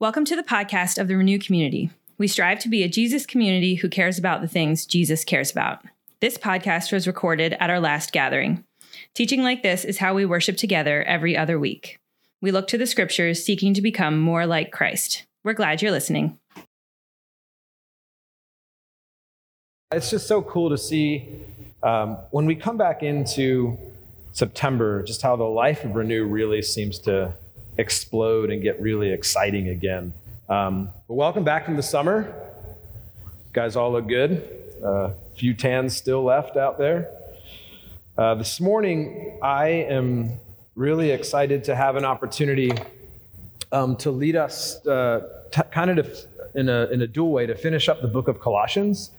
[0.00, 1.90] Welcome to the podcast of the Renew community.
[2.16, 5.84] We strive to be a Jesus community who cares about the things Jesus cares about.
[6.22, 8.64] This podcast was recorded at our last gathering.
[9.12, 11.98] Teaching like this is how we worship together every other week.
[12.40, 15.26] We look to the scriptures seeking to become more like Christ.
[15.44, 16.38] We're glad you're listening.
[19.92, 21.28] It's just so cool to see
[21.82, 23.76] um, when we come back into
[24.32, 27.34] September, just how the life of Renew really seems to
[27.78, 30.12] explode and get really exciting again.
[30.48, 32.32] Um, but welcome back from the summer.
[33.16, 34.48] You guys all look good.
[34.82, 37.10] A uh, few tans still left out there.
[38.16, 40.38] Uh, this morning, I am
[40.74, 42.72] really excited to have an opportunity
[43.72, 47.46] um, to lead us uh, t- kind of to, in, a, in a dual way
[47.46, 49.10] to finish up the book of Colossians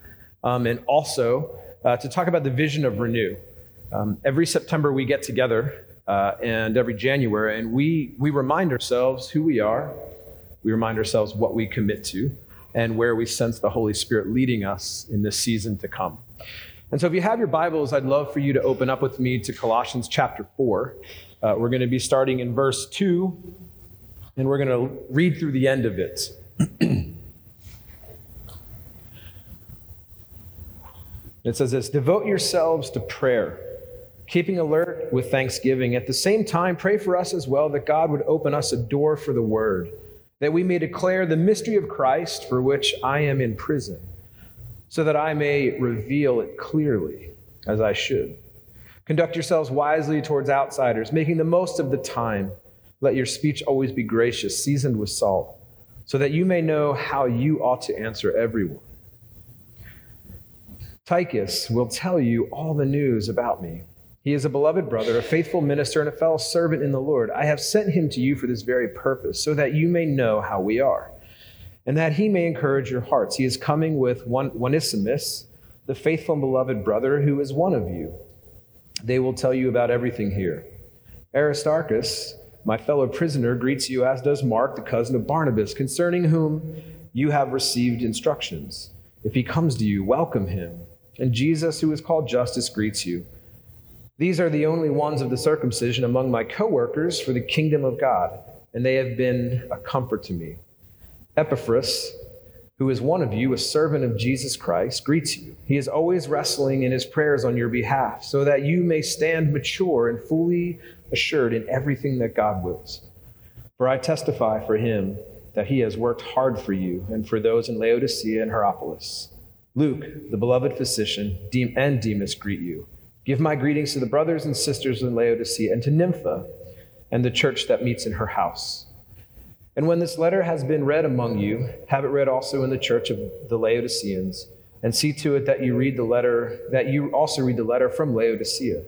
[0.43, 3.37] um, and also uh, to talk about the vision of Renew.
[3.93, 9.29] Um, every September, we get together uh, and every January, and we, we remind ourselves
[9.29, 9.93] who we are,
[10.61, 12.29] we remind ourselves what we commit to,
[12.75, 16.17] and where we sense the Holy Spirit leading us in this season to come.
[16.91, 19.21] And so, if you have your Bibles, I'd love for you to open up with
[19.21, 20.95] me to Colossians chapter 4.
[21.41, 23.55] Uh, we're going to be starting in verse 2,
[24.35, 26.29] and we're going to read through the end of it.
[31.45, 33.70] it says this Devote yourselves to prayer
[34.31, 35.93] keeping alert with thanksgiving.
[35.93, 38.77] At the same time, pray for us as well that God would open us a
[38.77, 39.91] door for the word,
[40.39, 43.99] that we may declare the mystery of Christ for which I am in prison,
[44.87, 47.31] so that I may reveal it clearly
[47.67, 48.37] as I should.
[49.03, 52.53] Conduct yourselves wisely towards outsiders, making the most of the time.
[53.01, 55.59] Let your speech always be gracious, seasoned with salt,
[56.05, 58.79] so that you may know how you ought to answer everyone.
[61.05, 63.81] Tychicus will tell you all the news about me.
[64.23, 67.31] He is a beloved brother, a faithful minister, and a fellow servant in the Lord.
[67.31, 70.41] I have sent him to you for this very purpose, so that you may know
[70.41, 71.11] how we are,
[71.87, 73.35] and that he may encourage your hearts.
[73.35, 75.47] He is coming with one, Onesimus,
[75.87, 78.13] the faithful and beloved brother, who is one of you.
[79.03, 80.67] They will tell you about everything here.
[81.33, 86.61] Aristarchus, my fellow prisoner, greets you, as does Mark, the cousin of Barnabas, concerning whom
[87.11, 88.91] you have received instructions.
[89.23, 90.79] If he comes to you, welcome him.
[91.17, 93.25] And Jesus, who is called Justus, greets you.
[94.21, 97.99] These are the only ones of the circumcision among my coworkers for the kingdom of
[97.99, 98.37] God,
[98.71, 100.57] and they have been a comfort to me.
[101.37, 102.11] Epaphras,
[102.77, 105.55] who is one of you, a servant of Jesus Christ, greets you.
[105.65, 109.51] He is always wrestling in his prayers on your behalf, so that you may stand
[109.51, 110.77] mature and fully
[111.11, 113.01] assured in everything that God wills.
[113.79, 115.17] For I testify for him
[115.55, 119.29] that he has worked hard for you and for those in Laodicea and Hierapolis.
[119.73, 121.39] Luke, the beloved physician,
[121.75, 122.85] and Demas greet you.
[123.25, 126.45] Give my greetings to the brothers and sisters in Laodicea and to Nympha
[127.11, 128.87] and the church that meets in her house.
[129.75, 132.77] And when this letter has been read among you, have it read also in the
[132.77, 134.47] church of the Laodiceans,
[134.83, 137.89] and see to it that you read the letter, that you also read the letter
[137.89, 138.83] from Laodicea.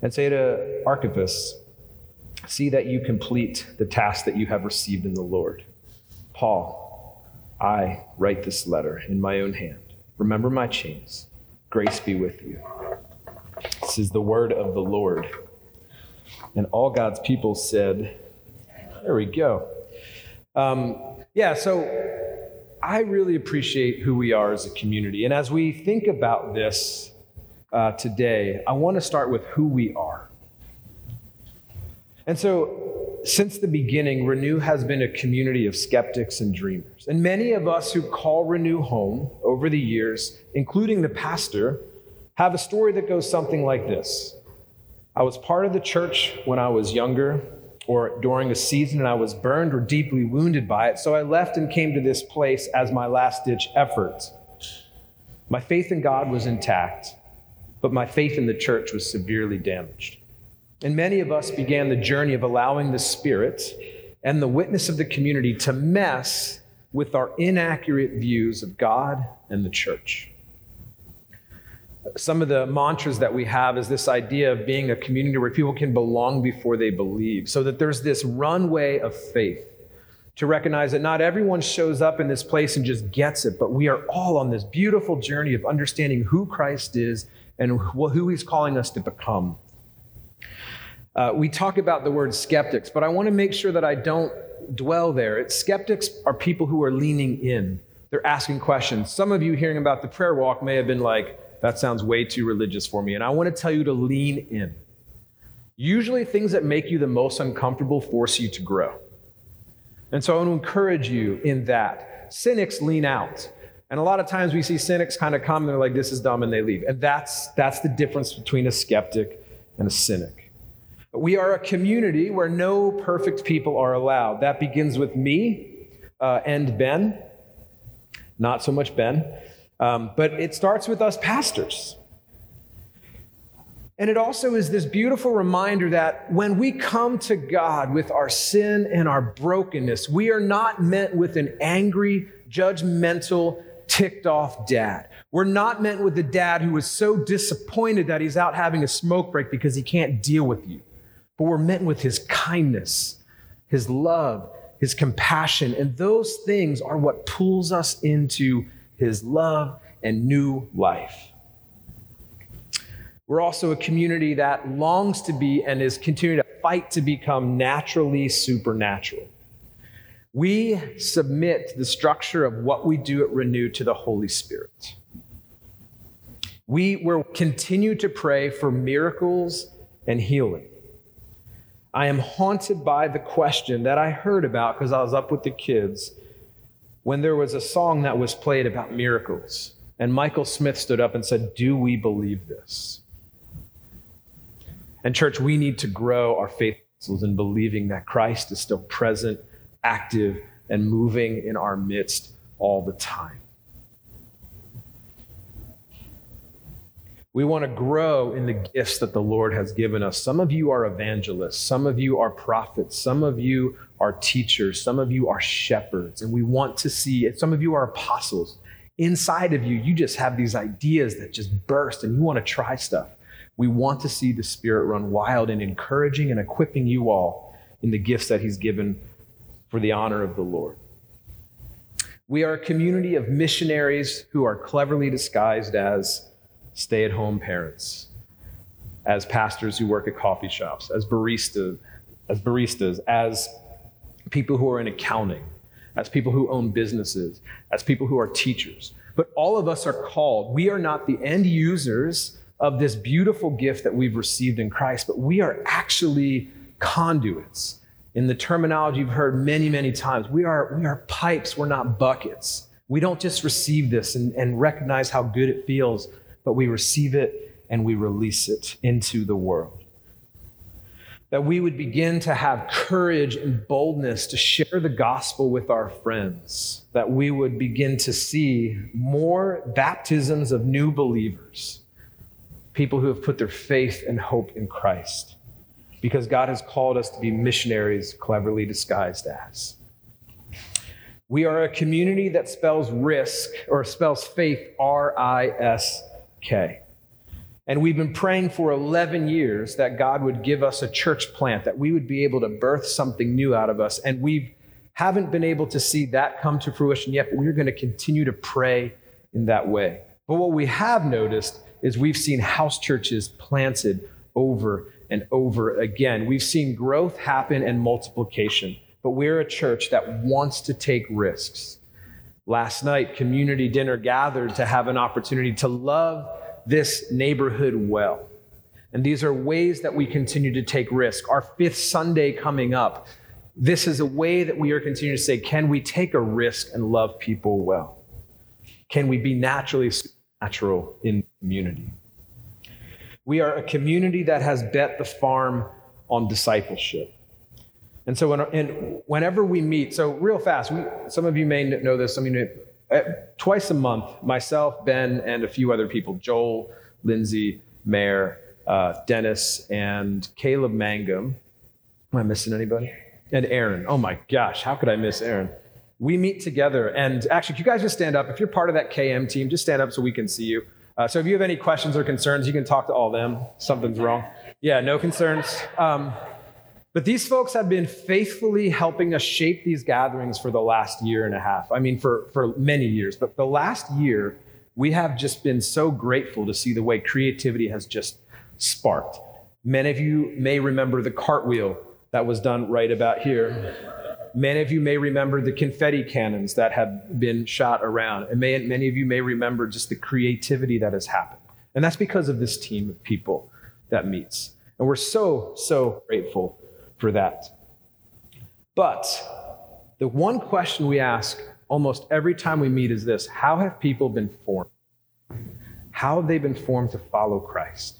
[0.00, 1.54] And say to Archippus,
[2.46, 5.64] see that you complete the task that you have received in the Lord.
[6.32, 7.26] Paul,
[7.60, 9.80] I write this letter in my own hand.
[10.18, 11.26] Remember my chains.
[11.70, 12.60] Grace be with you.
[13.80, 15.28] This is the word of the Lord.
[16.54, 18.18] And all God's people said,
[19.02, 19.68] There we go.
[20.54, 21.84] Um, yeah, so
[22.82, 25.24] I really appreciate who we are as a community.
[25.24, 27.10] And as we think about this
[27.72, 30.30] uh, today, I want to start with who we are.
[32.26, 37.06] And so, since the beginning, Renew has been a community of skeptics and dreamers.
[37.08, 41.80] And many of us who call Renew home over the years, including the pastor,
[42.36, 44.34] have a story that goes something like this
[45.16, 47.40] I was part of the church when I was younger
[47.86, 51.22] or during a season and I was burned or deeply wounded by it, so I
[51.22, 54.30] left and came to this place as my last ditch effort.
[55.48, 57.14] My faith in God was intact,
[57.80, 60.18] but my faith in the church was severely damaged.
[60.82, 63.62] And many of us began the journey of allowing the Spirit
[64.22, 66.60] and the witness of the community to mess
[66.92, 70.32] with our inaccurate views of God and the church
[72.16, 75.50] some of the mantras that we have is this idea of being a community where
[75.50, 79.64] people can belong before they believe, so that there's this runway of faith
[80.36, 83.72] to recognize that not everyone shows up in this place and just gets it, but
[83.72, 87.26] we are all on this beautiful journey of understanding who Christ is
[87.58, 89.56] and who he's calling us to become.
[91.14, 93.94] Uh, we talk about the word skeptics, but I want to make sure that I
[93.94, 94.30] don't
[94.76, 95.38] dwell there.
[95.38, 97.80] It's, skeptics are people who are leaning in.
[98.10, 99.10] They're asking questions.
[99.10, 102.24] Some of you hearing about the prayer walk may have been like, that sounds way
[102.24, 103.14] too religious for me.
[103.14, 104.74] And I want to tell you to lean in.
[105.76, 108.98] Usually, things that make you the most uncomfortable force you to grow.
[110.12, 112.32] And so I want to encourage you in that.
[112.32, 113.50] Cynics lean out.
[113.90, 116.10] And a lot of times we see cynics kind of come and they're like, this
[116.12, 116.82] is dumb, and they leave.
[116.84, 119.44] And that's, that's the difference between a skeptic
[119.78, 120.52] and a cynic.
[121.12, 124.40] But we are a community where no perfect people are allowed.
[124.40, 125.68] That begins with me
[126.20, 127.22] uh, and Ben.
[128.38, 129.24] Not so much Ben.
[129.78, 131.96] Um, but it starts with us pastors.
[133.98, 138.28] And it also is this beautiful reminder that when we come to God with our
[138.28, 145.08] sin and our brokenness, we are not meant with an angry, judgmental, ticked off dad.
[145.32, 148.88] We're not meant with the dad who is so disappointed that he's out having a
[148.88, 150.82] smoke break because he can't deal with you.
[151.38, 153.22] But we're meant with his kindness,
[153.66, 155.74] his love, his compassion.
[155.74, 161.32] And those things are what pulls us into his love and new life.
[163.26, 167.56] We're also a community that longs to be and is continuing to fight to become
[167.56, 169.28] naturally supernatural.
[170.32, 174.94] We submit the structure of what we do at Renew to the Holy Spirit.
[176.66, 179.66] We will continue to pray for miracles
[180.06, 180.66] and healing.
[181.94, 185.42] I am haunted by the question that I heard about because I was up with
[185.42, 186.12] the kids
[187.06, 189.74] when there was a song that was played about miracles.
[190.00, 192.98] And Michael Smith stood up and said, Do we believe this?
[195.04, 198.80] And, church, we need to grow our faith muscles in believing that Christ is still
[198.80, 199.38] present,
[199.84, 203.38] active, and moving in our midst all the time.
[207.36, 210.16] We want to grow in the gifts that the Lord has given us.
[210.16, 214.80] Some of you are evangelists, some of you are prophets, some of you are teachers,
[214.80, 218.56] some of you are shepherds, and we want to see, some of you are apostles.
[218.96, 222.42] Inside of you, you just have these ideas that just burst and you want to
[222.42, 223.08] try stuff.
[223.58, 227.90] We want to see the Spirit run wild and encouraging and equipping you all in
[227.90, 228.98] the gifts that He's given
[229.68, 230.78] for the honor of the Lord.
[232.28, 236.25] We are a community of missionaries who are cleverly disguised as
[236.76, 238.08] stay at home parents,
[239.06, 241.78] as pastors who work at coffee shops, as baristas,
[242.28, 243.48] as baristas, as
[244.30, 245.42] people who are in accounting,
[245.96, 247.40] as people who own businesses,
[247.72, 248.92] as people who are teachers.
[249.16, 250.54] But all of us are called.
[250.54, 255.06] We are not the end users of this beautiful gift that we've received in Christ,
[255.06, 257.78] but we are actually conduits.
[258.14, 261.98] In the terminology you've heard many, many times, we are, we are pipes, we're not
[261.98, 262.66] buckets.
[262.88, 266.08] We don't just receive this and, and recognize how good it feels,
[266.46, 269.82] but we receive it and we release it into the world.
[271.30, 275.90] That we would begin to have courage and boldness to share the gospel with our
[275.90, 276.84] friends.
[276.92, 281.82] That we would begin to see more baptisms of new believers
[282.74, 285.36] people who have put their faith and hope in Christ.
[286.02, 289.76] Because God has called us to be missionaries, cleverly disguised as.
[291.28, 296.02] We are a community that spells risk or spells faith R I S
[296.40, 296.80] K.
[297.66, 301.64] And we've been praying for 11 years that God would give us a church plant,
[301.64, 303.98] that we would be able to birth something new out of us.
[303.98, 304.54] And we
[304.92, 308.24] haven't been able to see that come to fruition yet, but we're going to continue
[308.24, 308.94] to pray
[309.34, 310.00] in that way.
[310.28, 316.26] But what we have noticed is we've seen house churches planted over and over again.
[316.26, 321.78] We've seen growth happen and multiplication, but we're a church that wants to take risks.
[322.46, 326.28] Last night, community dinner gathered to have an opportunity to love
[326.64, 328.28] this neighborhood well.
[328.92, 331.28] And these are ways that we continue to take risk.
[331.28, 333.08] Our fifth Sunday coming up,
[333.56, 336.68] this is a way that we are continuing to say, can we take a risk
[336.72, 337.98] and love people well?
[338.88, 339.90] Can we be naturally
[340.40, 341.90] natural in community.
[343.24, 345.64] We are a community that has bet the farm
[346.08, 347.12] on discipleship.
[348.06, 351.64] And so, when, and whenever we meet, so real fast, we, some of you may
[351.64, 352.18] know this.
[352.18, 352.48] I mean,
[352.90, 353.00] uh,
[353.36, 356.70] twice a month, myself, Ben, and a few other people, Joel,
[357.02, 361.36] Lindsay, Mayor, uh, Dennis, and Caleb Mangum.
[362.12, 362.92] Am I missing anybody?
[363.32, 363.86] And Aaron.
[363.88, 365.50] Oh my gosh, how could I miss Aaron?
[365.98, 366.88] we meet together.
[366.88, 368.28] And actually, you guys just stand up?
[368.28, 370.62] If you're part of that KM team, just stand up so we can see you.
[370.98, 373.38] Uh, so if you have any questions or concerns, you can talk to all them.
[373.58, 374.24] Something's wrong.
[374.60, 375.58] Yeah, no concerns.
[375.76, 376.12] Um,
[376.96, 381.26] but these folks have been faithfully helping us shape these gatherings for the last year
[381.26, 381.70] and a half.
[381.70, 383.16] I mean, for, for many years.
[383.16, 384.38] But the last year,
[384.76, 388.16] we have just been so grateful to see the way creativity has just
[388.56, 389.18] sparked.
[389.62, 391.76] Many of you may remember the cartwheel
[392.12, 393.76] that was done right about here.
[394.34, 398.56] Many of you may remember the confetti cannons that have been shot around, and may,
[398.60, 401.42] many of you may remember just the creativity that has happened.
[401.74, 403.50] And that's because of this team of people
[403.90, 404.52] that meets.
[404.78, 406.58] And we're so, so grateful
[406.98, 407.44] for that.
[408.74, 409.06] But
[409.98, 414.08] the one question we ask almost every time we meet is this How have people
[414.08, 414.70] been formed?
[415.90, 417.98] How have they been formed to follow Christ?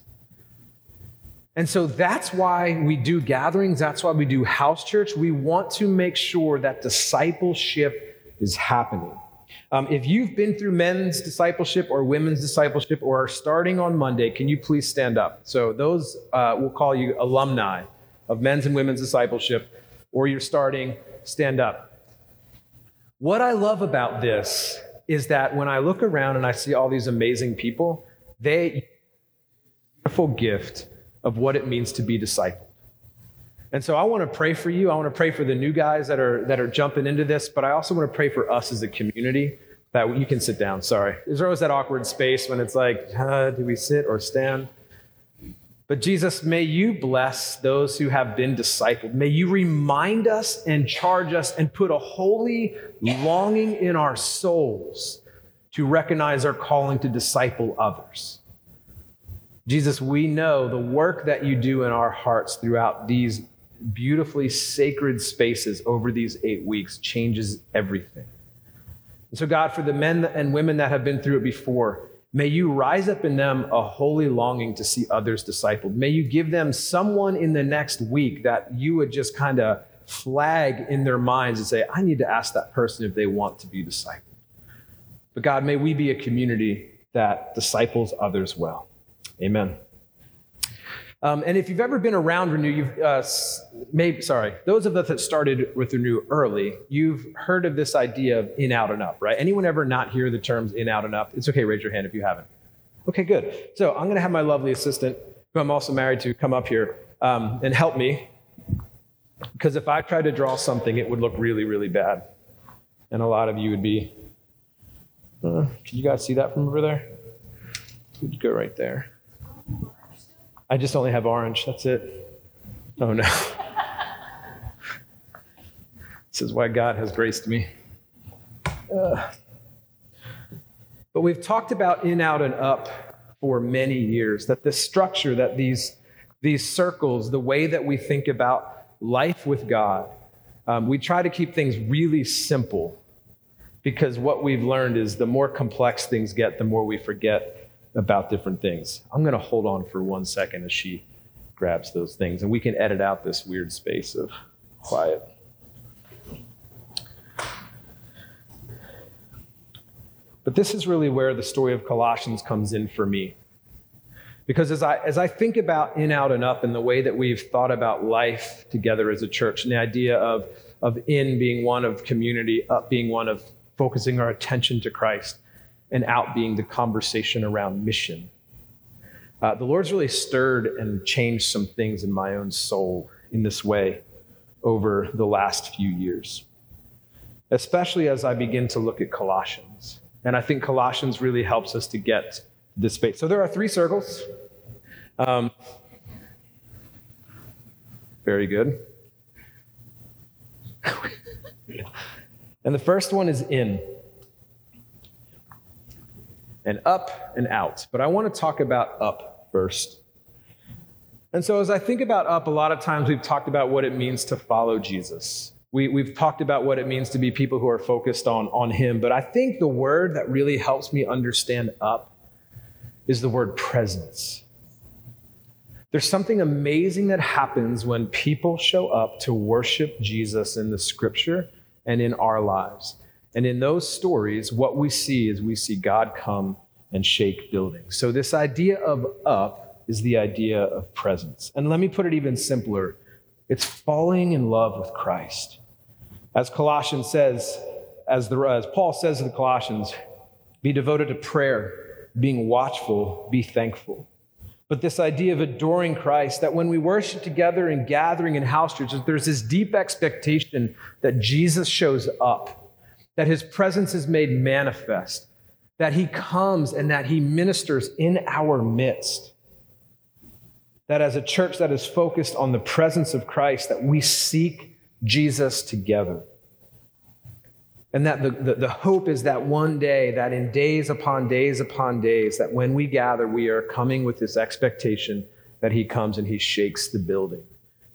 [1.56, 3.78] And so that's why we do gatherings.
[3.78, 5.16] That's why we do house church.
[5.16, 9.18] We want to make sure that discipleship is happening.
[9.72, 14.28] Um, if you've been through men's discipleship or women's discipleship or are starting on Monday,
[14.28, 15.40] can you please stand up?
[15.44, 17.84] So, those uh, will call you alumni
[18.28, 19.68] of men's and women's discipleship,
[20.12, 21.92] or you're starting, stand up.
[23.18, 26.88] What I love about this is that when I look around and I see all
[26.88, 28.06] these amazing people,
[28.40, 28.88] they
[30.06, 30.86] wonderful gift
[31.24, 32.62] of what it means to be discipled.
[33.72, 34.90] And so I want to pray for you.
[34.90, 37.48] I want to pray for the new guys that are that are jumping into this,
[37.48, 39.58] but I also want to pray for us as a community
[39.92, 40.80] that you can sit down.
[40.80, 41.16] Sorry.
[41.26, 44.68] There's always that awkward space when it's like, uh, do we sit or stand?
[45.88, 49.14] But Jesus, may you bless those who have been discipled.
[49.14, 55.20] May you remind us and charge us and put a holy longing in our souls
[55.72, 58.40] to recognize our calling to disciple others.
[59.68, 63.42] Jesus, we know the work that you do in our hearts throughout these
[63.92, 68.24] beautifully sacred spaces over these eight weeks changes everything.
[69.30, 72.05] And so, God, for the men and women that have been through it before,
[72.36, 75.94] May you rise up in them a holy longing to see others discipled.
[75.94, 79.82] May you give them someone in the next week that you would just kind of
[80.04, 83.58] flag in their minds and say, I need to ask that person if they want
[83.60, 84.20] to be discipled.
[85.32, 88.90] But God, may we be a community that disciples others well.
[89.40, 89.78] Amen.
[91.22, 93.22] Um, and if you've ever been around Renew, you've uh,
[93.92, 98.40] maybe sorry, those of us that started with Renew early, you've heard of this idea
[98.40, 99.36] of in, out, and up, right?
[99.38, 101.32] Anyone ever not hear the terms in, out, and up?
[101.34, 102.46] It's okay, raise your hand if you haven't.
[103.08, 103.70] Okay, good.
[103.76, 105.16] So I'm going to have my lovely assistant,
[105.54, 108.28] who I'm also married to, come up here um, and help me,
[109.52, 112.24] because if I tried to draw something, it would look really, really bad,
[113.10, 114.12] and a lot of you would be.
[115.44, 117.06] Uh, can you guys see that from over there?
[118.20, 119.10] We'd go right there.
[120.68, 121.66] I just only have orange.
[121.66, 122.26] That's it.
[123.00, 123.24] Oh no.
[126.36, 127.66] this is why God has graced me.
[128.94, 129.30] Uh,
[131.14, 135.56] but we've talked about in, out, and up for many years that this structure, that
[135.56, 135.96] these,
[136.42, 140.10] these circles, the way that we think about life with God,
[140.66, 143.02] um, we try to keep things really simple
[143.82, 148.28] because what we've learned is the more complex things get, the more we forget about
[148.28, 149.00] different things.
[149.10, 151.02] I'm going to hold on for one second as she
[151.54, 154.30] grabs those things, and we can edit out this weird space of
[154.82, 155.22] quiet.
[160.46, 163.34] But this is really where the story of Colossians comes in for me.
[164.46, 167.16] Because as I, as I think about in, out, and up and the way that
[167.16, 170.46] we've thought about life together as a church, and the idea of,
[170.82, 173.42] of in being one of community, up being one of
[173.76, 175.38] focusing our attention to Christ,
[175.90, 178.30] and out being the conversation around mission.
[179.42, 183.64] Uh, the Lord's really stirred and changed some things in my own soul in this
[183.64, 184.02] way
[184.62, 186.44] over the last few years,
[187.50, 189.65] especially as I begin to look at Colossians.
[190.26, 192.40] And I think Colossians really helps us to get
[192.76, 193.16] this space.
[193.20, 194.22] So there are three circles.
[195.20, 195.52] Um,
[198.24, 198.80] very good.
[202.64, 203.80] and the first one is in
[206.64, 207.86] and up and out.
[207.92, 210.00] But I want to talk about up first.
[211.32, 213.84] And so, as I think about up, a lot of times we've talked about what
[213.84, 215.52] it means to follow Jesus.
[215.76, 218.70] We, we've talked about what it means to be people who are focused on, on
[218.70, 218.98] Him.
[218.98, 222.16] But I think the word that really helps me understand up
[223.06, 224.42] is the word presence.
[225.90, 231.50] There's something amazing that happens when people show up to worship Jesus in the scripture
[231.84, 232.96] and in our lives.
[233.34, 236.56] And in those stories, what we see is we see God come
[236.90, 237.98] and shake buildings.
[237.98, 241.52] So, this idea of up is the idea of presence.
[241.54, 242.96] And let me put it even simpler
[243.50, 245.60] it's falling in love with Christ.
[246.36, 247.58] As Colossians says,
[248.06, 249.94] as, the, as Paul says to the Colossians,
[250.62, 254.06] be devoted to prayer, being watchful, be thankful.
[254.68, 258.76] But this idea of adoring Christ, that when we worship together and gathering in house
[258.76, 262.70] churches, there's this deep expectation that Jesus shows up
[263.14, 265.28] that his presence is made manifest,
[265.78, 269.32] that he comes and that he ministers in our midst.
[270.88, 274.75] That as a church that is focused on the presence of Christ, that we seek
[275.06, 276.22] Jesus together.
[277.92, 281.60] And that the, the, the, hope is that one day, that in days upon days
[281.60, 285.24] upon days, that when we gather, we are coming with this expectation
[285.60, 287.42] that he comes and he shakes the building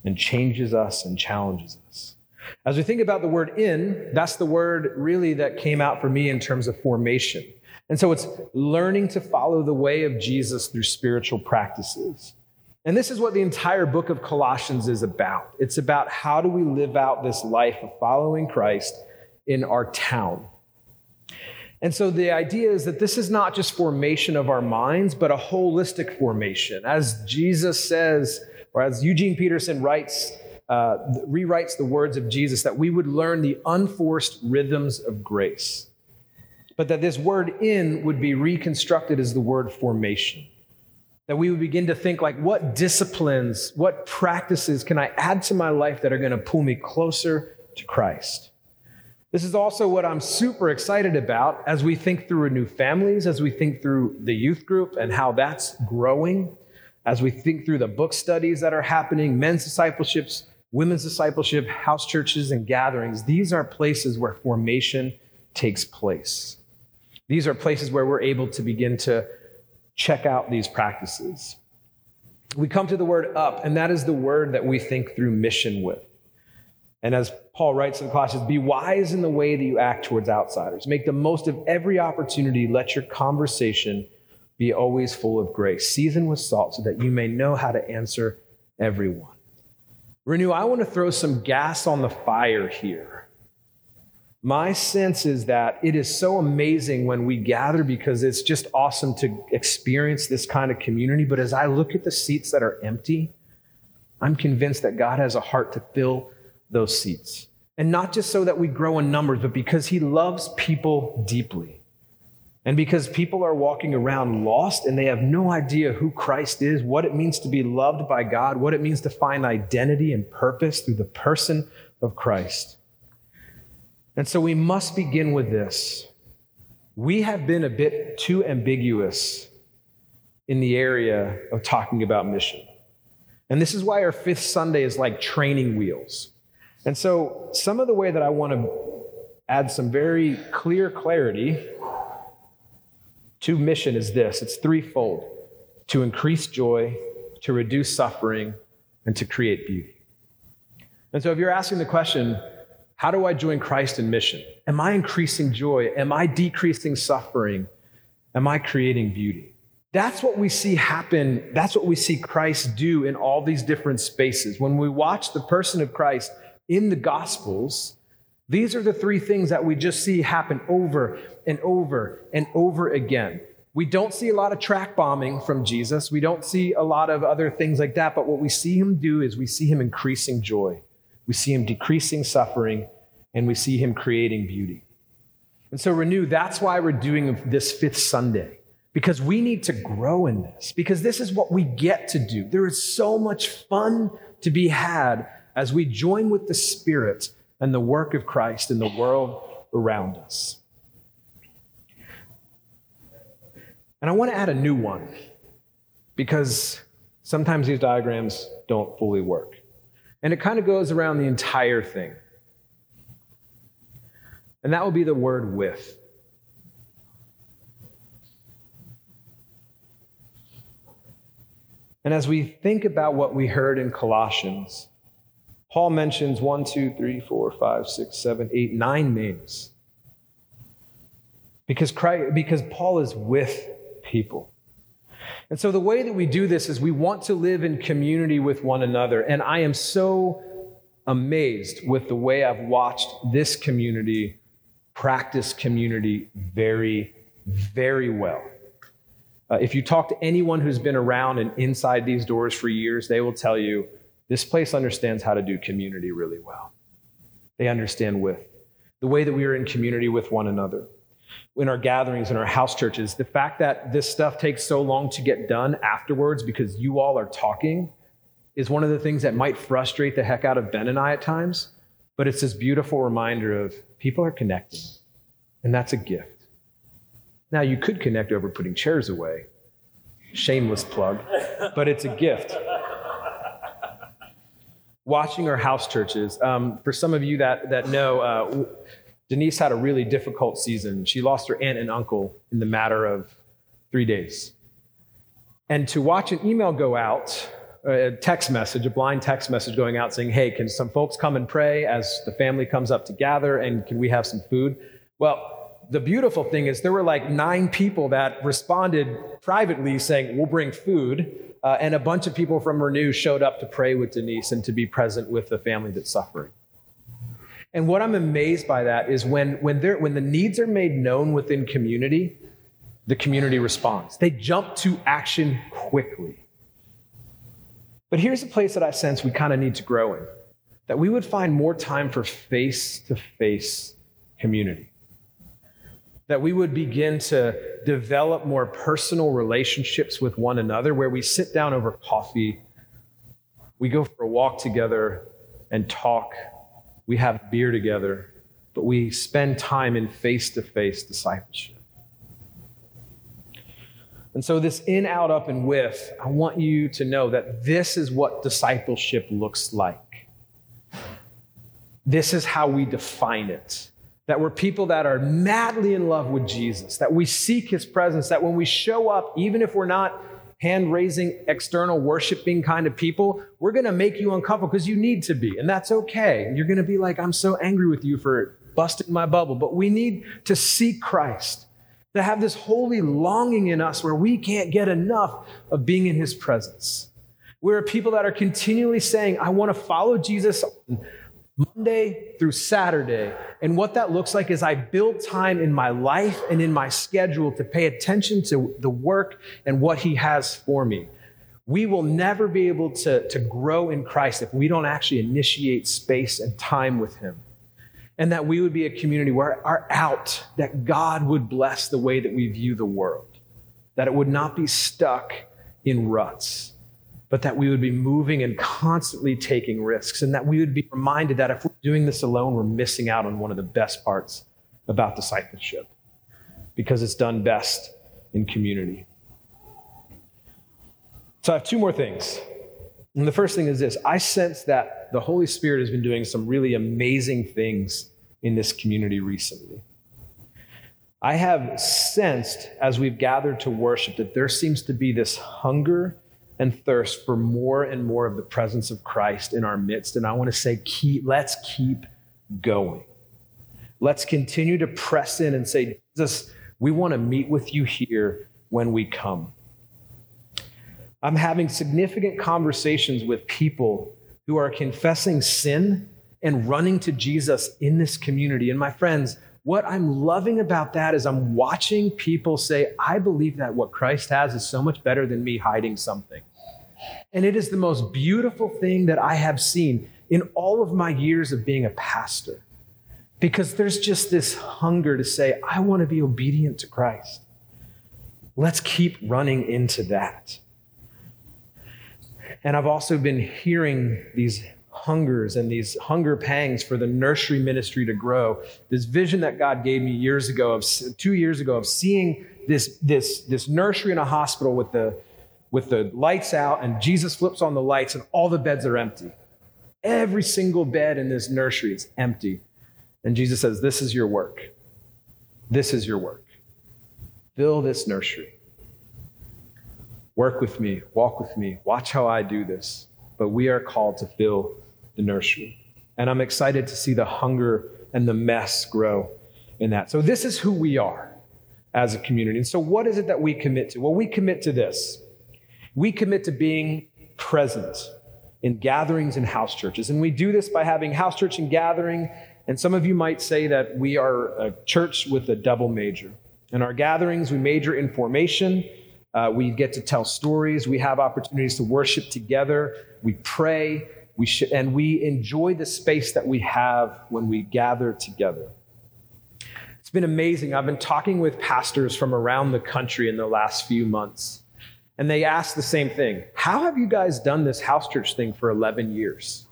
[0.04, 2.16] and changes us and challenges us.
[2.66, 6.10] As we think about the word in, that's the word really that came out for
[6.10, 7.44] me in terms of formation.
[7.90, 12.34] And so it's learning to follow the way of Jesus through spiritual practices.
[12.84, 15.52] And this is what the entire book of Colossians is about.
[15.60, 18.96] It's about how do we live out this life of following Christ
[19.46, 20.48] in our town.
[21.84, 25.32] And so the idea is that this is not just formation of our minds, but
[25.32, 26.84] a holistic formation.
[26.86, 28.40] As Jesus says,
[28.74, 30.32] or as Eugene Peterson writes,
[30.70, 30.98] uh,
[31.28, 35.88] rewrites the words of Jesus, that we would learn the unforced rhythms of grace.
[36.78, 40.48] But that this word in would be reconstructed as the word formation.
[41.32, 45.54] That we would begin to think like, what disciplines, what practices can I add to
[45.54, 48.52] my life that are going to pull me closer to Christ?
[49.32, 53.42] This is also what I'm super excited about as we think through new families, as
[53.42, 56.58] we think through the youth group and how that's growing,
[57.06, 62.06] as we think through the book studies that are happening, men's discipleships, women's discipleship, house
[62.06, 63.24] churches, and gatherings.
[63.24, 65.14] These are places where formation
[65.54, 66.58] takes place.
[67.30, 69.26] These are places where we're able to begin to
[69.96, 71.56] check out these practices.
[72.56, 75.32] We come to the word up, and that is the word that we think through
[75.32, 76.00] mission with.
[77.04, 80.06] And as Paul writes in the Colossians, be wise in the way that you act
[80.06, 80.86] towards outsiders.
[80.86, 82.68] Make the most of every opportunity.
[82.68, 84.08] Let your conversation
[84.58, 87.90] be always full of grace, seasoned with salt, so that you may know how to
[87.90, 88.38] answer
[88.80, 89.34] everyone.
[90.26, 93.11] Renew, I want to throw some gas on the fire here.
[94.44, 99.14] My sense is that it is so amazing when we gather because it's just awesome
[99.16, 101.26] to experience this kind of community.
[101.26, 103.32] But as I look at the seats that are empty,
[104.20, 106.32] I'm convinced that God has a heart to fill
[106.72, 107.48] those seats.
[107.78, 111.82] And not just so that we grow in numbers, but because he loves people deeply.
[112.66, 116.82] And because people are walking around lost and they have no idea who Christ is,
[116.82, 120.30] what it means to be loved by God, what it means to find identity and
[120.30, 121.68] purpose through the person
[122.02, 122.78] of Christ.
[124.16, 126.08] And so we must begin with this.
[126.96, 129.48] We have been a bit too ambiguous
[130.48, 132.62] in the area of talking about mission.
[133.50, 136.32] And this is why our fifth Sunday is like training wheels.
[136.86, 138.70] And so, some of the way that I want to
[139.48, 141.64] add some very clear clarity
[143.42, 145.30] to mission is this it's threefold
[145.88, 146.98] to increase joy,
[147.42, 148.54] to reduce suffering,
[149.06, 149.96] and to create beauty.
[151.14, 152.38] And so, if you're asking the question,
[153.02, 154.44] how do I join Christ in mission?
[154.68, 155.90] Am I increasing joy?
[155.98, 157.66] Am I decreasing suffering?
[158.36, 159.56] Am I creating beauty?
[159.92, 161.50] That's what we see happen.
[161.52, 164.60] That's what we see Christ do in all these different spaces.
[164.60, 166.32] When we watch the person of Christ,
[166.70, 167.96] in the Gospels,
[168.48, 172.92] these are the three things that we just see happen over and over and over
[172.92, 173.42] again.
[173.74, 176.12] We don't see a lot of tract bombing from Jesus.
[176.12, 178.14] We don't see a lot of other things like that.
[178.14, 180.84] But what we see him do is we see him increasing joy,
[181.28, 182.88] we see him decreasing suffering,
[183.34, 184.84] and we see him creating beauty.
[185.72, 188.60] And so, Renew, that's why we're doing this fifth Sunday,
[188.94, 192.44] because we need to grow in this, because this is what we get to do.
[192.48, 197.30] There is so much fun to be had as we join with the Spirit
[197.60, 200.58] and the work of Christ in the world around us.
[204.02, 205.08] And I want to add a new one
[206.16, 206.82] because
[207.22, 209.61] sometimes these diagrams don't fully work.
[210.24, 212.14] And it kind of goes around the entire thing.
[214.64, 215.98] And that will be the word with.
[222.04, 224.88] And as we think about what we heard in Colossians,
[225.72, 229.72] Paul mentions one, two, three, four, five, six, seven, eight, nine names.
[231.68, 233.70] Because, Christ, because Paul is with
[234.04, 234.51] people.
[235.50, 238.40] And so the way that we do this is we want to live in community
[238.40, 239.22] with one another.
[239.22, 240.44] And I am so
[241.08, 244.40] amazed with the way I've watched this community
[244.94, 247.14] practice community very,
[247.46, 248.44] very well.
[249.50, 253.08] Uh, if you talk to anyone who's been around and inside these doors for years,
[253.08, 253.88] they will tell you
[254.30, 256.72] this place understands how to do community really well.
[257.58, 258.40] They understand with
[259.02, 260.88] the way that we are in community with one another.
[261.58, 265.10] In our gatherings, in our house churches, the fact that this stuff takes so long
[265.12, 267.92] to get done afterwards because you all are talking
[268.56, 271.14] is one of the things that might frustrate the heck out of Ben and I
[271.14, 271.70] at times.
[272.18, 274.82] But it's this beautiful reminder of people are connecting,
[275.64, 276.46] and that's a gift.
[277.52, 279.46] Now, you could connect over putting chairs away.
[280.34, 281.20] Shameless plug,
[281.76, 282.56] but it's a gift
[285.06, 286.42] watching our house churches.
[286.42, 288.66] Um, for some of you that, that know, uh,
[289.32, 291.06] Denise had a really difficult season.
[291.06, 293.34] She lost her aunt and uncle in the matter of
[293.90, 294.52] three days.
[295.70, 297.50] And to watch an email go out
[297.86, 301.38] a text message, a blind text message going out saying, Hey, can some folks come
[301.38, 303.60] and pray as the family comes up to gather?
[303.60, 304.76] And can we have some food?
[305.18, 310.46] Well, the beautiful thing is there were like nine people that responded privately saying, We'll
[310.46, 311.54] bring food.
[311.64, 314.62] Uh, and a bunch of people from Renew showed up to pray with Denise and
[314.66, 316.52] to be present with the family that's suffering.
[317.74, 321.34] And what I'm amazed by that is when, when, when the needs are made known
[321.34, 322.38] within community,
[323.08, 324.18] the community responds.
[324.18, 326.38] They jump to action quickly.
[328.10, 330.28] But here's a place that I sense we kind of need to grow in
[330.88, 333.96] that we would find more time for face to face
[334.40, 334.92] community.
[336.28, 337.56] That we would begin to
[337.86, 342.60] develop more personal relationships with one another where we sit down over coffee,
[343.80, 345.30] we go for a walk together
[345.72, 346.34] and talk,
[347.12, 348.32] we have beer together,
[348.74, 351.76] but we spend time in face to face discipleship.
[354.34, 357.98] And so, this in, out, up, and with, I want you to know that this
[357.98, 360.30] is what discipleship looks like.
[362.06, 363.92] This is how we define it.
[364.28, 368.30] That we're people that are madly in love with Jesus, that we seek his presence,
[368.30, 370.18] that when we show up, even if we're not
[370.62, 374.96] hand raising, external worshiping kind of people, we're going to make you uncomfortable because you
[374.96, 375.58] need to be.
[375.58, 376.54] And that's okay.
[376.56, 379.56] You're going to be like, I'm so angry with you for busting my bubble.
[379.56, 381.66] But we need to seek Christ
[382.14, 386.16] to have this holy longing in us where we can't get enough of being in
[386.16, 387.10] his presence.
[387.62, 390.64] We're people that are continually saying, I want to follow Jesus
[391.58, 393.34] Monday through Saturday.
[393.62, 396.90] And what that looks like is I build time in my life and in my
[396.90, 401.08] schedule to pay attention to the work and what he has for me.
[401.68, 405.88] We will never be able to, to grow in Christ if we don't actually initiate
[405.88, 407.40] space and time with him
[408.22, 411.98] and that we would be a community where our out, that God would bless the
[411.98, 413.40] way that we view the world,
[413.96, 415.34] that it would not be stuck
[415.86, 416.74] in ruts,
[417.32, 420.88] but that we would be moving and constantly taking risks, and that we would be
[420.92, 424.04] reminded that if we're doing this alone, we're missing out on one of the best
[424.04, 424.44] parts
[424.90, 425.88] about discipleship
[426.76, 427.94] because it's done best
[428.34, 429.06] in community.
[431.44, 432.40] So I have two more things.
[433.16, 436.26] And the first thing is this I sense that the Holy Spirit has been doing
[436.26, 438.12] some really amazing things
[438.44, 439.82] in this community recently.
[441.22, 446.21] I have sensed as we've gathered to worship that there seems to be this hunger
[446.62, 450.16] and thirst for more and more of the presence of Christ in our midst.
[450.16, 452.06] And I want to say, keep, let's keep
[452.62, 453.04] going.
[454.00, 458.52] Let's continue to press in and say, Jesus, we want to meet with you here
[458.70, 459.52] when we come.
[461.24, 466.08] I'm having significant conversations with people who are confessing sin
[466.44, 468.70] and running to Jesus in this community.
[468.70, 473.58] And my friends, what I'm loving about that is I'm watching people say, I believe
[473.58, 476.44] that what Christ has is so much better than me hiding something.
[477.34, 481.10] And it is the most beautiful thing that I have seen in all of my
[481.10, 482.62] years of being a pastor.
[483.40, 487.42] Because there's just this hunger to say, I want to be obedient to Christ.
[488.56, 490.60] Let's keep running into that.
[492.64, 498.06] And I've also been hearing these hungers and these hunger pangs for the nursery ministry
[498.06, 498.62] to grow.
[498.90, 500.86] This vision that God gave me years ago, of
[501.18, 505.16] two years ago, of seeing this, this, this nursery in a hospital with the,
[505.72, 508.98] with the lights out, and Jesus flips on the lights, and all the beds are
[508.98, 509.32] empty.
[510.04, 512.62] Every single bed in this nursery is empty.
[513.24, 514.74] And Jesus says, This is your work.
[515.70, 516.44] This is your work.
[517.56, 518.54] Fill this nursery.
[520.36, 523.08] Work with me, walk with me, watch how I do this.
[523.38, 524.76] But we are called to fill
[525.16, 525.78] the nursery.
[526.18, 529.30] And I'm excited to see the hunger and the mess grow
[529.80, 530.12] in that.
[530.12, 531.32] So, this is who we are
[531.94, 532.58] as a community.
[532.58, 534.00] And so, what is it that we commit to?
[534.00, 535.21] Well, we commit to this
[535.96, 537.98] we commit to being present
[538.62, 540.10] in gatherings and house churches.
[540.10, 542.30] And we do this by having house church and gathering.
[542.68, 546.32] And some of you might say that we are a church with a double major.
[546.72, 548.84] In our gatherings, we major in formation.
[549.34, 550.88] Uh, we get to tell stories.
[550.88, 552.96] We have opportunities to worship together.
[553.24, 554.08] We pray.
[554.38, 558.70] We sh- and we enjoy the space that we have when we gather together.
[560.00, 560.74] It's been amazing.
[560.74, 564.62] I've been talking with pastors from around the country in the last few months,
[565.22, 568.54] and they ask the same thing How have you guys done this house church thing
[568.54, 569.68] for 11 years?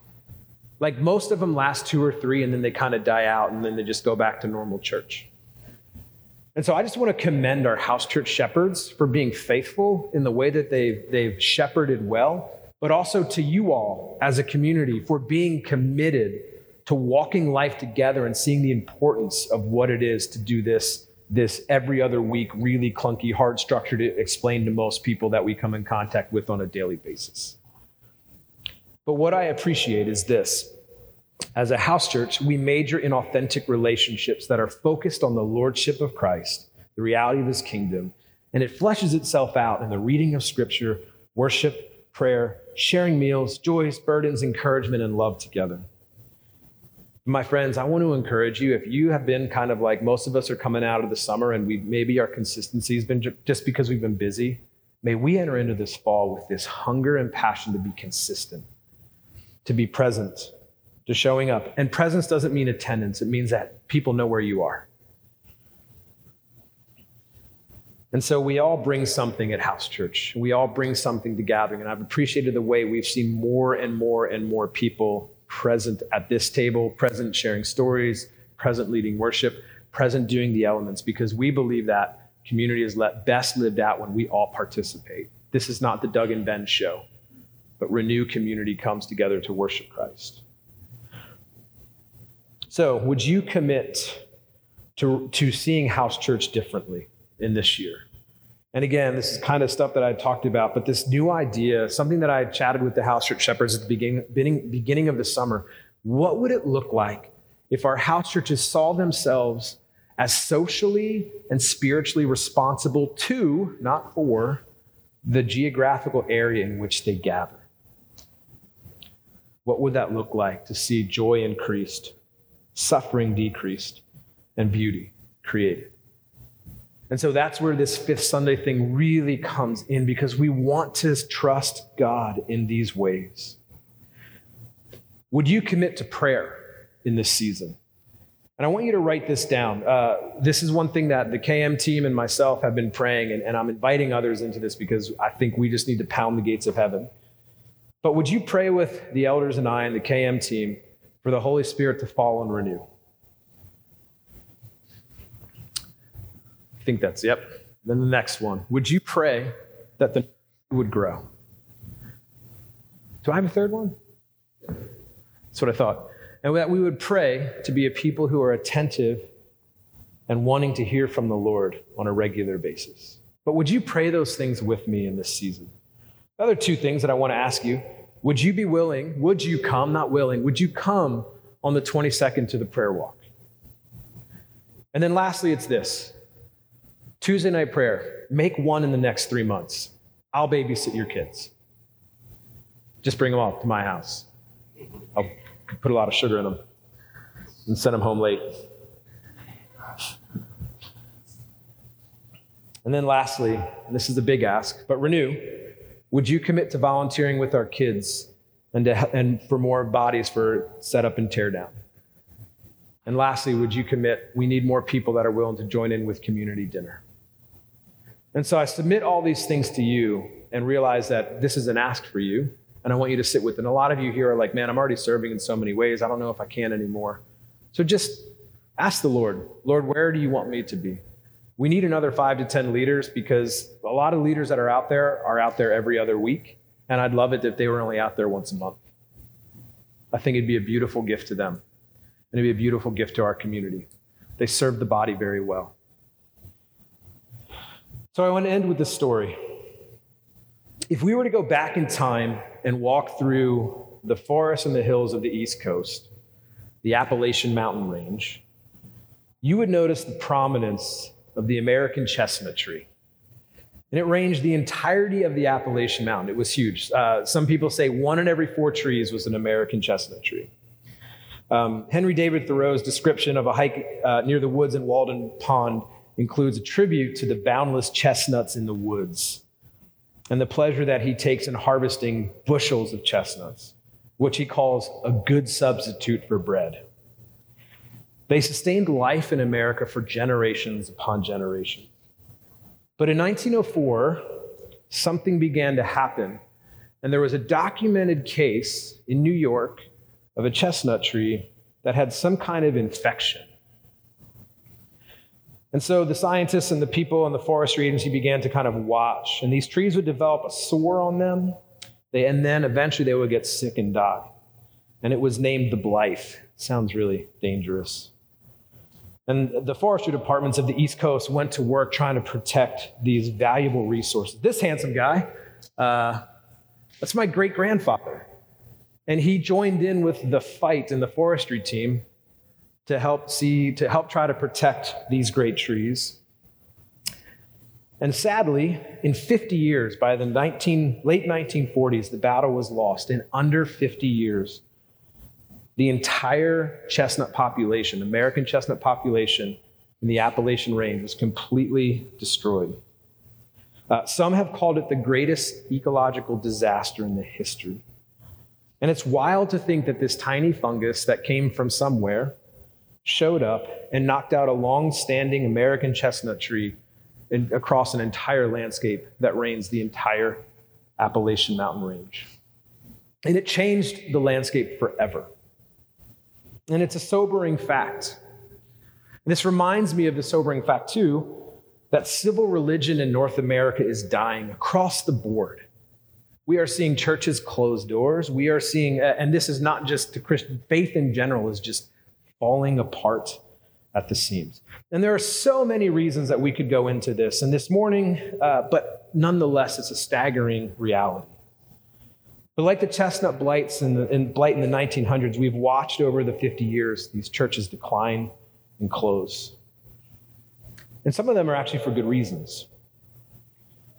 [0.79, 3.51] Like most of them last two or three, and then they kind of die out,
[3.51, 5.27] and then they just go back to normal church.
[6.55, 10.23] And so I just want to commend our house church shepherds for being faithful in
[10.23, 15.01] the way that they've, they've shepherded well but also to you all as a community
[15.01, 16.41] for being committed
[16.85, 21.08] to walking life together and seeing the importance of what it is to do this
[21.29, 25.53] this every other week really clunky hard structure to explain to most people that we
[25.55, 27.57] come in contact with on a daily basis
[29.05, 30.71] But what I appreciate is this.
[31.55, 36.01] As a house church, we major in authentic relationships that are focused on the lordship
[36.01, 38.13] of Christ, the reality of his kingdom,
[38.53, 40.99] and it fleshes itself out in the reading of scripture,
[41.35, 45.79] worship, prayer, sharing meals, joys, burdens, encouragement, and love together.
[47.25, 50.25] My friends, I want to encourage you if you have been kind of like most
[50.25, 53.21] of us are coming out of the summer and we maybe our consistency has been
[53.45, 54.61] just because we've been busy,
[55.03, 58.63] may we enter into this fall with this hunger and passion to be consistent,
[59.65, 60.51] to be present,
[61.07, 61.73] to showing up.
[61.77, 64.87] And presence doesn't mean attendance, it means that people know where you are.
[68.11, 70.33] And so we all bring something at House Church.
[70.35, 71.81] We all bring something to gathering.
[71.81, 76.29] And I've appreciated the way we've seen more and more and more people present at
[76.29, 81.85] this table, present sharing stories, present leading worship, present doing the elements, because we believe
[81.87, 85.29] that community is best lived out when we all participate.
[85.51, 87.03] This is not the Doug and Ben show,
[87.79, 90.43] but Renew community comes together to worship Christ.
[92.69, 94.27] So, would you commit
[94.97, 97.07] to, to seeing House Church differently
[97.39, 98.08] in this year?
[98.73, 101.89] And again, this is kind of stuff that I talked about, but this new idea,
[101.89, 105.25] something that I chatted with the house church shepherds at the beginning, beginning of the
[105.25, 105.65] summer.
[106.03, 107.33] What would it look like
[107.71, 109.77] if our house churches saw themselves
[110.19, 114.61] as socially and spiritually responsible to, not for,
[115.23, 117.59] the geographical area in which they gather?
[119.63, 122.13] What would that look like to see joy increased,
[122.75, 124.01] suffering decreased,
[124.57, 125.11] and beauty
[125.43, 125.91] created?
[127.09, 131.15] And so that's where this fifth Sunday thing really comes in because we want to
[131.27, 133.57] trust God in these ways.
[135.31, 136.55] Would you commit to prayer
[137.05, 137.75] in this season?
[138.57, 139.83] And I want you to write this down.
[139.87, 143.41] Uh, this is one thing that the KM team and myself have been praying, and,
[143.41, 146.41] and I'm inviting others into this because I think we just need to pound the
[146.41, 147.09] gates of heaven.
[148.03, 150.77] But would you pray with the elders and I and the KM team
[151.23, 152.81] for the Holy Spirit to fall and renew?
[156.83, 157.41] Think that's, yep.
[157.85, 158.65] Then the next one.
[158.69, 159.51] Would you pray
[159.97, 160.27] that the
[160.71, 161.27] would grow?
[163.23, 163.95] Do I have a third one?
[164.67, 166.07] That's what I thought.
[166.43, 169.21] And that we would pray to be a people who are attentive
[170.29, 173.17] and wanting to hear from the Lord on a regular basis.
[173.45, 175.69] But would you pray those things with me in this season?
[176.37, 177.81] The other two things that I want to ask you
[178.21, 181.25] would you be willing, would you come, not willing, would you come
[181.63, 183.17] on the 22nd to the prayer walk?
[184.93, 186.13] And then lastly, it's this
[187.19, 189.89] Tuesday night prayer, make one in the next three months.
[190.33, 191.49] I'll babysit your kids.
[193.01, 194.25] Just bring them up to my house.
[195.15, 195.29] I'll
[195.81, 196.59] put a lot of sugar in them
[197.67, 198.41] and send them home late.
[202.85, 205.37] And then lastly, and this is a big ask, but renew,
[206.11, 208.29] would you commit to volunteering with our kids
[208.73, 211.69] and, to, and for more bodies for setup and tear down?
[213.05, 216.05] And lastly, would you commit, we need more people that are willing to join in
[216.05, 217.03] with community dinner?
[218.33, 221.77] And so I submit all these things to you and realize that this is an
[221.77, 222.49] ask for you,
[222.83, 223.59] and I want you to sit with it.
[223.59, 225.73] And a lot of you here are like, man, I'm already serving in so many
[225.73, 226.01] ways.
[226.01, 227.21] I don't know if I can anymore.
[227.71, 228.21] So just
[228.77, 230.99] ask the Lord, Lord, where do you want me to be?
[231.57, 234.87] We need another five to 10 leaders because a lot of leaders that are out
[234.89, 236.57] there are out there every other week.
[236.87, 238.77] And I'd love it if they were only out there once a month.
[240.13, 241.61] I think it'd be a beautiful gift to them.
[242.31, 243.87] And it'd be a beautiful gift to our community.
[244.37, 245.75] They serve the body very well.
[248.13, 249.37] So I want to end with this story.
[250.89, 254.81] If we were to go back in time and walk through the forests and the
[254.81, 256.07] hills of the East Coast,
[256.81, 258.43] the Appalachian Mountain Range,
[259.41, 262.87] you would notice the prominence of the American chestnut tree.
[263.91, 266.29] And it ranged the entirety of the Appalachian Mountain.
[266.29, 266.91] It was huge.
[266.91, 270.49] Uh, some people say one in every four trees was an American chestnut tree.
[271.51, 275.83] Um, Henry David Thoreau's description of a hike uh, near the woods in Walden Pond
[276.19, 279.43] includes a tribute to the boundless chestnuts in the woods
[280.29, 283.73] and the pleasure that he takes in harvesting bushels of chestnuts,
[284.17, 286.85] which he calls a good substitute for bread.
[288.27, 291.87] They sustained life in America for generations upon generations.
[292.97, 294.21] But in 1904,
[294.89, 296.41] something began to happen,
[297.01, 299.79] and there was a documented case in New York
[300.35, 301.49] of a chestnut tree
[301.83, 303.41] that had some kind of infection.
[305.71, 308.73] And so the scientists and the people in the forestry agency began to kind of
[308.73, 309.41] watch.
[309.43, 311.53] And these trees would develop a sore on them,
[312.11, 314.25] they, and then eventually they would get sick and die.
[315.03, 316.41] And it was named the blight.
[316.55, 318.11] Sounds really dangerous.
[319.27, 323.29] And the forestry departments of the East Coast went to work trying to protect these
[323.29, 324.41] valuable resources.
[324.41, 325.27] This handsome guy,
[325.77, 326.23] uh,
[326.99, 328.25] that's my great grandfather.
[329.07, 332.01] And he joined in with the fight in the forestry team
[332.89, 336.17] to help see, to help try to protect these great trees.
[338.01, 343.11] And sadly, in 50 years, by the 19, late 1940s, the battle was lost.
[343.11, 344.61] In under 50 years,
[345.75, 349.55] the entire chestnut population, American chestnut population
[350.01, 352.75] in the Appalachian Range, was completely destroyed.
[353.87, 357.83] Uh, some have called it the greatest ecological disaster in the history.
[358.81, 362.33] And it's wild to think that this tiny fungus that came from somewhere
[363.09, 366.75] showed up and knocked out a long standing American chestnut tree
[367.31, 370.37] in, across an entire landscape that reigns the entire
[370.99, 372.27] Appalachian mountain range.
[373.25, 375.25] And it changed the landscape forever.
[376.69, 378.19] And it's a sobering fact.
[379.25, 381.35] And this reminds me of the sobering fact, too,
[381.91, 385.65] that civil religion in North America is dying across the board.
[386.45, 388.29] We are seeing churches close doors.
[388.29, 391.89] We are seeing, and this is not just the Christian faith in general, is just
[392.39, 393.29] falling apart
[393.95, 394.61] at the seams.
[394.91, 397.41] And there are so many reasons that we could go into this.
[397.41, 401.27] And this morning, uh, but nonetheless, it's a staggering reality.
[402.55, 406.33] But like the chestnut blights the, in blight in the 1900s, we've watched over the
[406.33, 408.31] 50 years these churches decline
[408.79, 409.55] and close.
[411.05, 412.67] And some of them are actually for good reasons.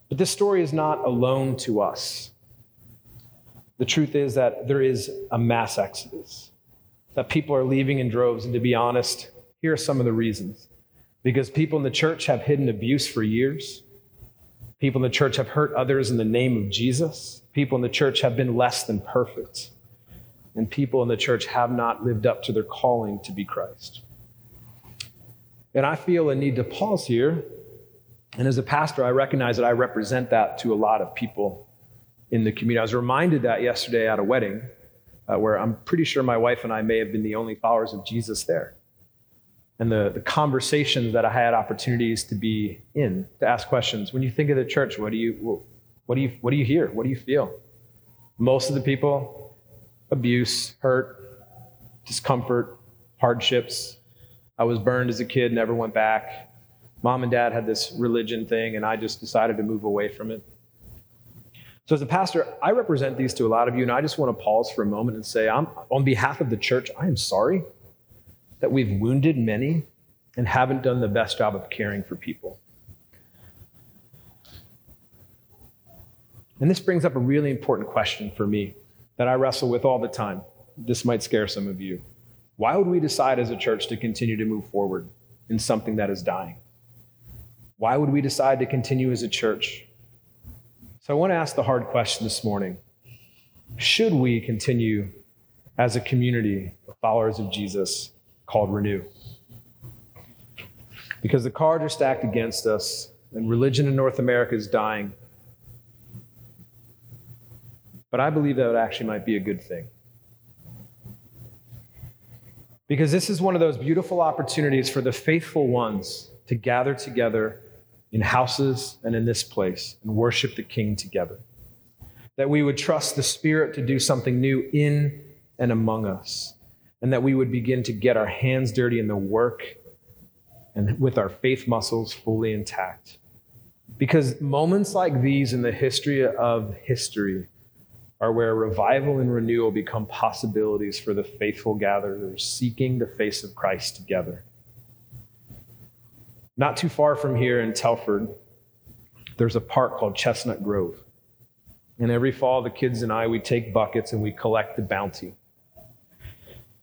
[0.09, 2.33] But this story is not alone to us.
[3.79, 6.50] The truth is that there is a mass exodus,
[7.15, 8.45] that people are leaving in droves.
[8.45, 10.69] And to be honest, here are some of the reasons.
[11.23, 13.83] Because people in the church have hidden abuse for years.
[14.79, 17.43] People in the church have hurt others in the name of Jesus.
[17.53, 19.71] People in the church have been less than perfect.
[20.55, 24.03] And people in the church have not lived up to their calling to be Christ.
[25.75, 27.45] And I feel a need to pause here.
[28.39, 31.69] And as a pastor, I recognize that I represent that to a lot of people
[32.31, 32.79] in the community.
[32.79, 34.63] I was reminded that yesterday at a wedding
[35.31, 37.93] uh, where I'm pretty sure my wife and I may have been the only followers
[37.93, 38.75] of Jesus there.
[39.79, 44.13] And the, the conversations that I had opportunities to be in, to ask questions.
[44.13, 45.65] When you think of the church, what do you,
[46.07, 46.89] what do you, what do you hear?
[46.89, 47.61] What do you feel?
[48.39, 49.57] Most of the people,
[50.11, 51.17] abuse, hurt,
[52.07, 52.77] discomfort,
[53.19, 53.97] hardships,
[54.59, 56.51] I was burned as a kid, never went back.
[57.03, 60.31] Mom and dad had this religion thing, and I just decided to move away from
[60.31, 60.43] it.
[61.91, 64.17] So, as a pastor, I represent these to a lot of you, and I just
[64.17, 67.09] want to pause for a moment and say, I'm, on behalf of the church, I
[67.09, 67.65] am sorry
[68.61, 69.83] that we've wounded many
[70.37, 72.61] and haven't done the best job of caring for people.
[76.61, 78.77] And this brings up a really important question for me
[79.17, 80.43] that I wrestle with all the time.
[80.77, 82.01] This might scare some of you.
[82.55, 85.09] Why would we decide as a church to continue to move forward
[85.49, 86.59] in something that is dying?
[87.79, 89.89] Why would we decide to continue as a church?
[91.03, 92.77] So I want to ask the hard question this morning
[93.79, 95.09] Should we continue
[95.79, 98.13] as a community of followers of Jesus
[98.45, 99.03] called Renew?
[101.23, 105.15] Because the cards are stacked against us, and religion in North America is dying.
[108.11, 109.89] But I believe that actually might be a good thing.
[112.89, 117.63] Because this is one of those beautiful opportunities for the faithful ones to gather together
[118.13, 121.39] in houses and in this place and worship the King together.
[122.37, 125.23] That we would trust the Spirit to do something new in
[125.59, 126.55] and among us.
[127.03, 129.63] And that we would begin to get our hands dirty in the work
[130.75, 133.19] and with our faith muscles fully intact.
[133.99, 137.49] Because moments like these in the history of history
[138.21, 143.55] are where revival and renewal become possibilities for the faithful gatherers seeking the face of
[143.55, 144.45] Christ together.
[146.61, 148.29] Not too far from here in Telford,
[149.39, 151.03] there's a park called Chestnut Grove.
[151.99, 155.35] And every fall, the kids and I, we take buckets and we collect the bounty.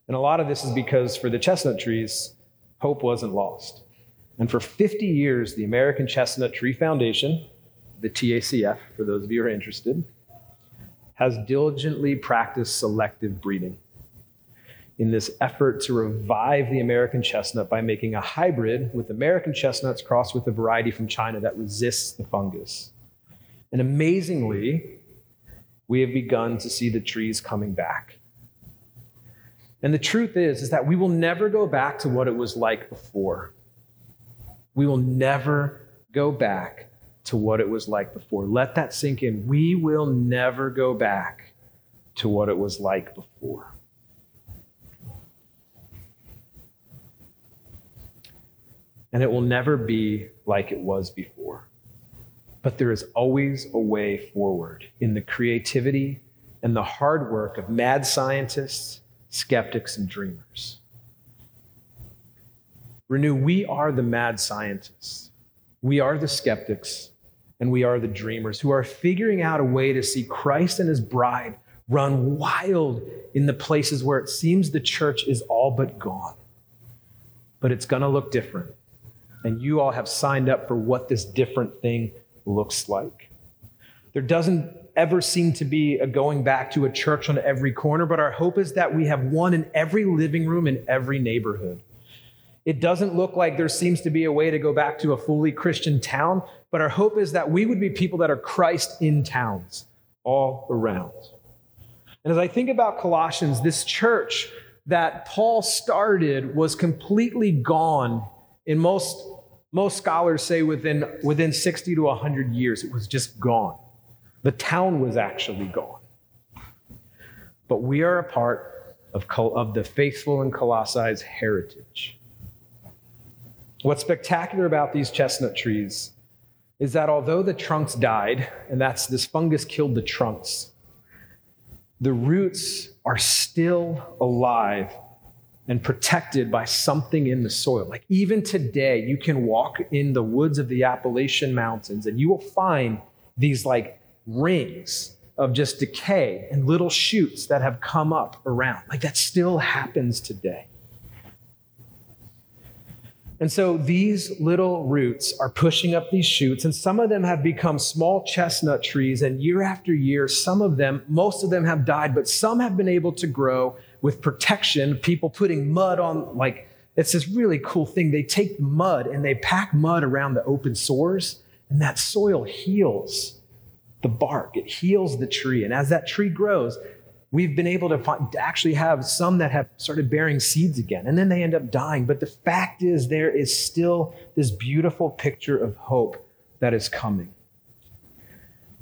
[0.07, 2.33] And a lot of this is because for the chestnut trees,
[2.79, 3.83] hope wasn't lost.
[4.39, 7.45] And for 50 years, the American Chestnut Tree Foundation,
[8.01, 10.03] the TACF, for those of you who are interested,
[11.13, 13.77] has diligently practiced selective breeding
[14.99, 20.01] in this effort to revive the American chestnut by making a hybrid with American chestnuts
[20.01, 22.91] crossed with a variety from China that resists the fungus.
[23.71, 24.99] And amazingly,
[25.87, 28.17] we have begun to see the trees coming back.
[29.83, 32.57] And the truth is, is that we will never go back to what it was
[32.57, 33.53] like before.
[34.73, 35.81] We will never
[36.11, 36.87] go back
[37.25, 38.45] to what it was like before.
[38.45, 39.45] Let that sink in.
[39.45, 41.51] We will never go back
[42.15, 43.71] to what it was like before.
[49.13, 51.67] And it will never be like it was before.
[52.61, 56.21] But there is always a way forward in the creativity
[56.61, 60.79] and the hard work of mad scientists, skeptics, and dreamers.
[63.07, 65.31] Renew, we are the mad scientists,
[65.81, 67.11] we are the skeptics,
[67.59, 70.89] and we are the dreamers who are figuring out a way to see Christ and
[70.89, 71.55] his bride
[71.89, 73.01] run wild
[73.33, 76.35] in the places where it seems the church is all but gone.
[77.59, 78.71] But it's going to look different.
[79.47, 82.11] And you all have signed up for what this different thing
[82.45, 83.29] looks like.
[84.11, 88.05] There doesn't ever seem to be a going back to a church on every corner,
[88.05, 91.81] but our hope is that we have one in every living room in every neighborhood.
[92.65, 95.17] It doesn't look like there seems to be a way to go back to a
[95.17, 99.01] fully Christian town, but our hope is that we would be people that are Christ
[99.01, 99.85] in towns
[100.25, 101.13] all around.
[102.25, 104.49] And as I think about Colossians, this church
[104.87, 108.27] that Paul started was completely gone
[108.67, 109.25] in most,
[109.77, 112.83] most scholars say within, within 60 to 100 years.
[112.83, 113.77] It was just gone.
[114.41, 115.99] The town was actually gone.
[117.67, 122.17] But we are a part of, of the faithful in Colossae's heritage.
[123.83, 126.09] What's spectacular about these chestnut trees
[126.79, 130.71] is that although the trunks died, and that's this fungus killed the trunks,
[132.01, 134.91] the roots are still alive
[135.67, 137.85] and protected by something in the soil.
[137.87, 142.29] Like even today, you can walk in the woods of the Appalachian Mountains and you
[142.29, 143.01] will find
[143.37, 148.83] these like rings of just decay and little shoots that have come up around.
[148.89, 150.67] Like that still happens today.
[153.39, 157.43] And so these little roots are pushing up these shoots, and some of them have
[157.43, 159.21] become small chestnut trees.
[159.21, 162.75] And year after year, some of them, most of them have died, but some have
[162.75, 164.95] been able to grow with protection.
[164.97, 168.11] People putting mud on, like, it's this really cool thing.
[168.11, 173.39] They take mud and they pack mud around the open sores, and that soil heals
[174.01, 175.63] the bark, it heals the tree.
[175.63, 176.77] And as that tree grows,
[177.31, 181.07] we've been able to, find, to actually have some that have started bearing seeds again,
[181.07, 182.05] and then they end up dying.
[182.05, 186.17] But the fact is, there is still this beautiful picture of hope
[186.59, 187.33] that is coming.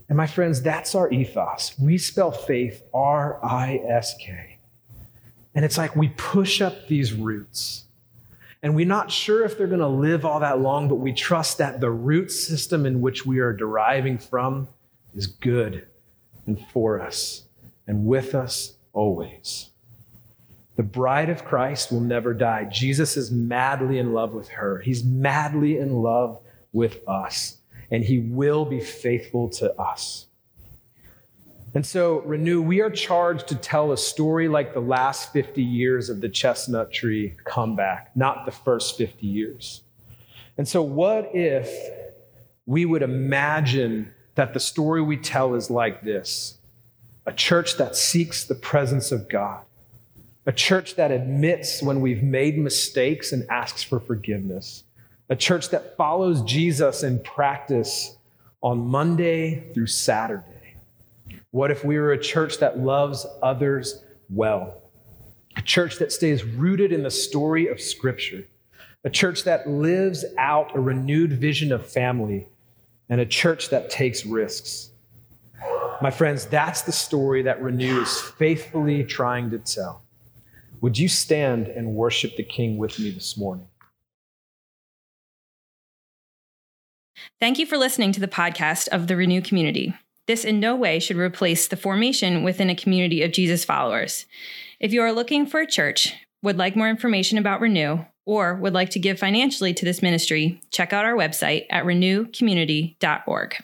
[0.08, 1.80] And my friends, that's our ethos.
[1.80, 4.55] We spell faith R I S K.
[5.56, 7.86] And it's like we push up these roots.
[8.62, 11.60] And we're not sure if they're going to live all that long, but we trust
[11.60, 14.68] that the root system in which we are deriving from
[15.16, 15.88] is good
[16.46, 17.44] and for us
[17.88, 19.70] and with us always.
[20.76, 22.66] The bride of Christ will never die.
[22.66, 24.80] Jesus is madly in love with her.
[24.80, 26.40] He's madly in love
[26.74, 30.28] with us, and he will be faithful to us.
[31.76, 36.10] And so, Renew, we are charged to tell a story like the last 50 years
[36.10, 39.84] of the chestnut tree comeback, not the first 50 years.
[40.58, 41.70] And so, what if
[42.66, 46.58] we would imagine that the story we tell is like this?
[47.26, 49.64] a church that seeks the presence of God,
[50.46, 54.84] a church that admits when we've made mistakes and asks for forgiveness,
[55.30, 58.16] a church that follows Jesus in practice
[58.62, 60.55] on Monday through Saturday.
[61.56, 64.82] What if we were a church that loves others well?
[65.56, 68.44] A church that stays rooted in the story of Scripture,
[69.06, 72.50] a church that lives out a renewed vision of family,
[73.08, 74.90] and a church that takes risks.
[76.02, 80.04] My friends, that's the story that Renew is faithfully trying to tell.
[80.82, 83.68] Would you stand and worship the King with me this morning?
[87.40, 89.94] Thank you for listening to the podcast of the Renew community.
[90.28, 94.26] This in no way should replace the formation within a community of Jesus followers.
[94.80, 98.74] If you are looking for a church, would like more information about Renew, or would
[98.74, 103.56] like to give financially to this ministry, check out our website at renewcommunity.org.